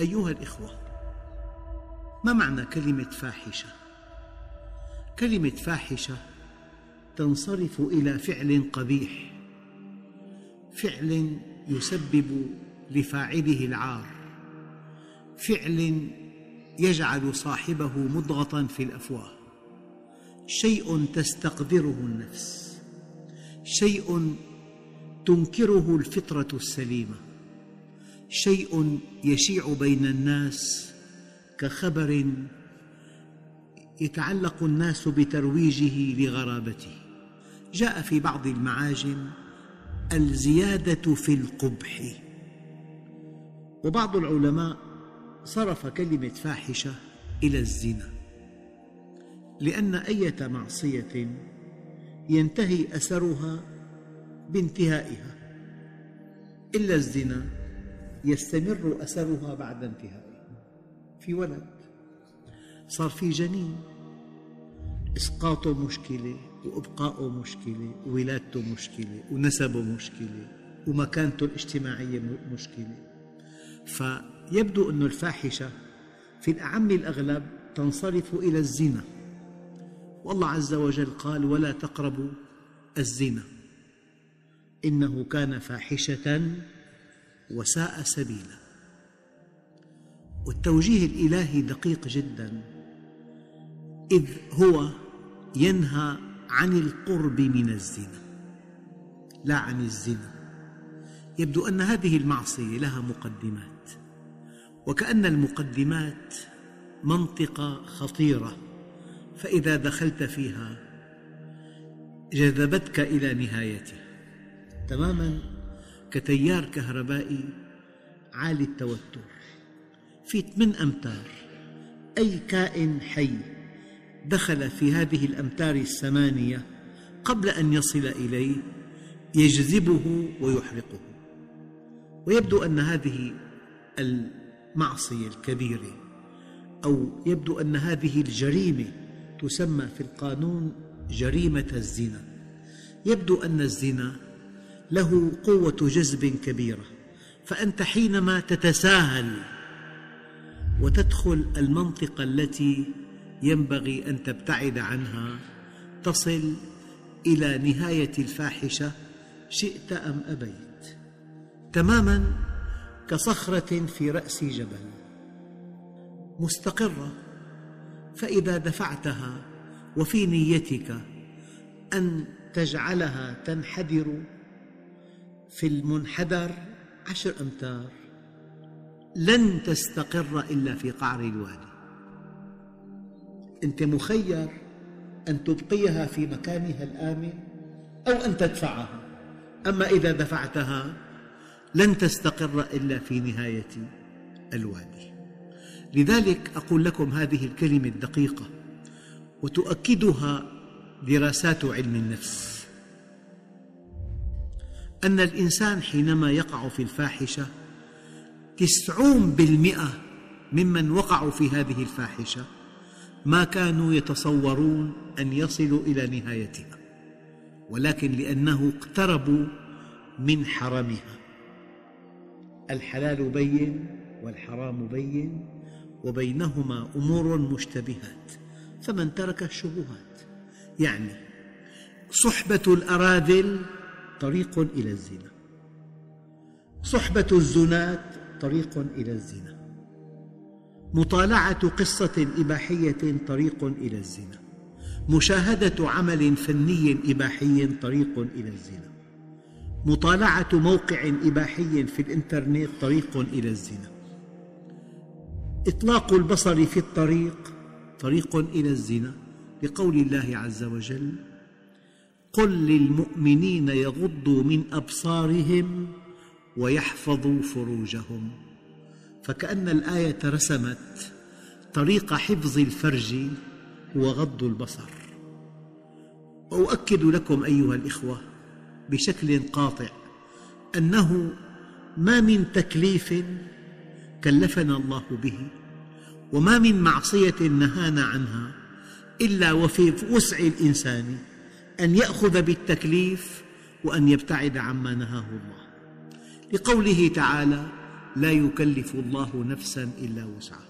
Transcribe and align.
أيها 0.00 0.30
الإخوة 0.30 0.70
ما 2.24 2.32
معنى 2.32 2.64
كلمة 2.64 3.10
فاحشة؟ 3.10 3.68
كلمة 5.18 5.50
فاحشة 5.50 6.16
تنصرف 7.16 7.80
إلى 7.80 8.18
فعل 8.18 8.70
قبيح 8.72 9.32
فعل 10.72 11.38
يسبب 11.68 12.46
لفاعله 12.90 13.64
العار 13.64 14.06
فعل 15.38 16.08
يجعل 16.78 17.34
صاحبه 17.34 17.98
مضغة 17.98 18.66
في 18.66 18.82
الأفواه 18.82 19.30
شيء 20.46 21.04
تستقدره 21.14 21.96
النفس 22.00 22.78
شيء 23.64 24.36
تنكره 25.26 25.96
الفطرة 25.96 26.48
السليمة 26.54 27.25
شيء 28.28 29.00
يشيع 29.24 29.72
بين 29.80 30.06
الناس 30.06 30.92
كخبر 31.58 32.26
يتعلق 34.00 34.62
الناس 34.62 35.08
بترويجه 35.08 36.20
لغرابته. 36.20 36.98
جاء 37.74 38.02
في 38.02 38.20
بعض 38.20 38.46
المعاجم 38.46 39.26
الزيادة 40.12 41.14
في 41.14 41.34
القبح. 41.34 42.22
وبعض 43.84 44.16
العلماء 44.16 44.76
صرف 45.44 45.86
كلمة 45.86 46.28
فاحشة 46.28 46.94
إلى 47.42 47.58
الزنا 47.58 48.10
لأن 49.60 49.94
أية 49.94 50.36
معصية 50.40 51.28
ينتهي 52.30 52.96
أثرها 52.96 53.60
بانتهائها. 54.50 55.36
إلا 56.74 56.94
الزنا 56.94 57.46
يستمر 58.26 58.96
أثرها 59.02 59.54
بعد 59.54 59.84
انتهائها 59.84 60.46
في 61.20 61.34
ولد 61.34 61.66
صار 62.88 63.10
في 63.10 63.30
جنين. 63.30 63.76
إسقاطه 65.16 65.84
مشكلة 65.86 66.36
وإبقاؤه 66.64 67.28
مشكلة 67.28 67.94
وولادته 68.06 68.62
مشكلة 68.72 69.24
ونسبه 69.30 69.82
مشكلة 69.82 70.48
ومكانته 70.86 71.44
الاجتماعية 71.44 72.22
مشكلة. 72.52 72.96
فيبدو 73.86 74.90
أن 74.90 75.02
الفاحشة 75.02 75.70
في 76.40 76.50
الأعم 76.50 76.90
الأغلب 76.90 77.42
تنصرف 77.74 78.34
إلى 78.34 78.58
الزنا. 78.58 79.04
والله 80.24 80.48
عز 80.48 80.74
وجل 80.74 81.06
قال 81.06 81.44
ولا 81.44 81.72
تقربوا 81.72 82.30
الزنا. 82.98 83.42
إنه 84.84 85.24
كان 85.24 85.58
فاحشة 85.58 86.40
وساء 87.50 88.02
سبيلا. 88.02 88.56
والتوجيه 90.46 91.06
الإلهي 91.06 91.62
دقيق 91.62 92.08
جدا 92.08 92.62
إذ 94.12 94.24
هو 94.52 94.88
ينهى 95.56 96.16
عن 96.50 96.72
القرب 96.72 97.40
من 97.40 97.68
الزنا 97.68 98.22
لا 99.44 99.56
عن 99.56 99.80
الزنا. 99.80 100.30
يبدو 101.38 101.68
أن 101.68 101.80
هذه 101.80 102.16
المعصية 102.16 102.78
لها 102.78 103.00
مقدمات 103.00 103.90
وكأن 104.86 105.26
المقدمات 105.26 106.34
منطقة 107.04 107.82
خطيرة. 107.84 108.56
فإذا 109.36 109.76
دخلت 109.76 110.22
فيها 110.22 110.76
جذبتك 112.32 113.00
إلى 113.00 113.34
نهايتها 113.34 114.04
تماما؟ 114.88 115.55
كتيار 116.10 116.64
كهربائي 116.64 117.44
عالي 118.34 118.64
التوتر 118.64 119.20
في 120.26 120.40
ثمان 120.40 120.72
أمتار. 120.74 121.30
أي 122.18 122.38
كائن 122.38 123.00
حي 123.00 123.30
دخل 124.26 124.70
في 124.70 124.92
هذه 124.92 125.24
الأمتار 125.24 125.74
الثمانية 125.74 126.66
قبل 127.24 127.48
أن 127.48 127.72
يصل 127.72 128.06
إليه 128.06 128.56
يجذبه 129.34 130.28
ويحرقه. 130.40 131.00
ويبدو 132.26 132.62
أن 132.62 132.78
هذه 132.78 133.34
المعصية 133.98 135.26
الكبيرة 135.26 135.96
أو 136.84 137.22
يبدو 137.26 137.60
أن 137.60 137.76
هذه 137.76 138.20
الجريمة 138.20 138.92
تسمى 139.38 139.86
في 139.86 140.00
القانون 140.00 140.72
جريمة 141.10 141.66
الزنا. 141.72 142.24
يبدو 143.06 143.42
أن 143.42 143.60
الزنا 143.60 144.25
له 144.90 145.32
قوة 145.44 145.76
جذب 145.80 146.26
كبيرة. 146.44 146.84
فأنت 147.44 147.82
حينما 147.82 148.40
تتساهل 148.40 149.36
وتدخل 150.80 151.46
المنطقة 151.56 152.24
التي 152.24 152.84
ينبغي 153.42 154.10
أن 154.10 154.22
تبتعد 154.22 154.78
عنها 154.78 155.38
تصل 156.04 156.54
إلى 157.26 157.58
نهاية 157.58 158.12
الفاحشة 158.18 158.90
شئت 159.48 159.92
أم 159.92 160.22
أبيت. 160.28 160.96
تماما 161.72 162.24
كصخرة 163.08 163.86
في 163.86 164.10
رأس 164.10 164.44
جبل. 164.44 164.90
مستقرة. 166.40 167.12
فإذا 168.16 168.56
دفعتها 168.56 169.42
وفي 169.96 170.26
نيتك 170.26 170.96
أن 171.92 172.24
تجعلها 172.54 173.36
تنحدر 173.44 174.22
في 175.50 175.66
المنحدر 175.66 176.50
عشر 177.10 177.34
أمتار. 177.40 177.90
لن 179.16 179.62
تستقر 179.62 180.40
إلا 180.50 180.74
في 180.74 180.90
قعر 180.90 181.20
الوادي. 181.20 181.66
أنت 183.64 183.82
مخير 183.82 184.48
أن 185.28 185.44
تبقيها 185.44 186.06
في 186.06 186.26
مكانها 186.26 186.84
الآمن 186.84 187.32
أو 188.08 188.12
أن 188.12 188.36
تدفعها. 188.36 189.00
أما 189.66 189.86
إذا 189.86 190.12
دفعتها 190.12 190.94
لن 191.74 191.98
تستقر 191.98 192.60
إلا 192.60 192.98
في 192.98 193.20
نهاية 193.20 193.68
الوادي. 194.52 195.12
لذلك 195.94 196.50
أقول 196.56 196.84
لكم 196.84 197.10
هذه 197.10 197.46
الكلمة 197.46 197.88
الدقيقة 197.88 198.46
وتؤكدها 199.42 200.44
دراسات 201.02 201.64
علم 201.64 201.94
النفس. 201.94 202.55
أن 205.04 205.20
الإنسان 205.20 205.82
حينما 205.82 206.30
يقع 206.30 206.68
في 206.68 206.82
الفاحشة 206.82 207.46
تسعون 208.56 209.30
بالمئة 209.30 209.88
ممن 210.52 210.90
وقعوا 210.90 211.30
في 211.30 211.48
هذه 211.48 211.82
الفاحشة 211.82 212.44
ما 213.26 213.44
كانوا 213.44 213.94
يتصورون 213.94 214.92
أن 215.18 215.32
يصلوا 215.32 215.80
إلى 215.80 216.20
نهايتها 216.20 216.78
ولكن 217.70 218.12
لأنه 218.12 218.72
اقتربوا 218.76 219.46
من 220.18 220.46
حرمها. 220.46 221.16
الحلال 222.70 223.30
بين 223.30 223.86
والحرام 224.22 224.88
بين 224.88 225.46
وبينهما 226.04 226.88
أمور 226.96 227.38
مشتبهات 227.38 228.32
فمن 228.82 229.14
ترك 229.14 229.42
الشبهات. 229.42 230.20
يعني 230.80 231.10
صحبة 232.10 232.62
الأراذل 232.66 233.60
طريق 234.20 234.58
إلى 234.58 234.90
الزنا. 234.90 235.30
صحبة 236.82 237.26
الزنات 237.32 238.14
طريق 238.40 238.78
إلى 238.78 239.12
الزنا. 239.12 239.56
مطالعة 240.94 241.68
قصة 241.68 242.26
إباحية 242.38 243.16
طريق 243.28 243.64
إلى 243.64 243.98
الزنا. 243.98 244.40
مشاهدة 245.08 245.88
عمل 245.88 246.36
فني 246.36 246.98
إباحي 247.08 247.66
طريق 247.66 248.18
إلى 248.18 248.48
الزنا. 248.48 248.90
مطالعة 249.86 250.48
موقع 250.52 251.08
إباحي 251.24 251.86
في 251.86 252.02
الإنترنت 252.02 252.68
طريق 252.80 253.16
إلى 253.16 253.48
الزنا. 253.48 253.90
إطلاق 255.66 256.12
البصر 256.12 256.64
في 256.64 256.76
الطريق 256.76 257.52
طريق 258.00 258.36
إلى 258.36 258.68
الزنا. 258.68 259.12
لقول 259.62 259.96
الله 259.96 260.38
عز 260.38 260.64
وجل 260.64 261.12
قل 262.36 262.48
للمؤمنين 262.48 263.68
يغضوا 263.68 264.42
من 264.42 264.64
أبصارهم 264.72 265.88
ويحفظوا 266.56 267.42
فروجهم. 267.42 268.30
فكأن 269.24 269.68
الآية 269.68 270.18
رسمت 270.24 271.12
طريق 271.74 272.14
حفظ 272.14 272.58
الفرج 272.58 273.14
هو 273.96 274.10
غض 274.10 274.44
البصر. 274.44 274.88
وأؤكد 276.50 277.04
لكم 277.04 277.44
أيها 277.44 277.74
الإخوة 277.74 278.20
بشكل 278.90 279.38
قاطع 279.38 279.88
أنه 280.76 281.32
ما 281.96 282.20
من 282.20 282.52
تكليف 282.52 283.24
كلفنا 284.24 284.76
الله 284.76 285.04
به 285.22 285.38
وما 286.32 286.58
من 286.58 286.80
معصية 286.80 287.40
نهانا 287.40 288.04
عنها 288.04 288.52
إلا 289.20 289.52
وفي 289.52 289.92
وسع 290.10 290.38
الإنسان 290.38 291.18
أن 291.80 291.94
يأخذ 291.94 292.42
بالتكليف 292.42 293.42
وأن 293.84 294.08
يبتعد 294.08 294.56
عما 294.56 294.94
نهاه 294.94 295.26
الله. 295.28 295.66
لقوله 296.52 297.08
تعالى 297.08 297.66
لا 298.16 298.30
يكلف 298.30 298.94
الله 298.94 299.44
نفسا 299.48 299.90
إلا 299.98 300.24
وسعها. 300.24 300.60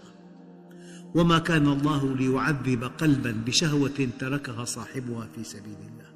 وما 1.14 1.38
كان 1.38 1.66
الله 1.66 2.16
ليعذب 2.16 2.84
قلبا 2.84 3.32
بشهوة 3.46 4.08
تركها 4.18 4.64
صاحبها 4.64 5.28
في 5.36 5.44
سبيل 5.44 5.76
الله. 5.88 6.15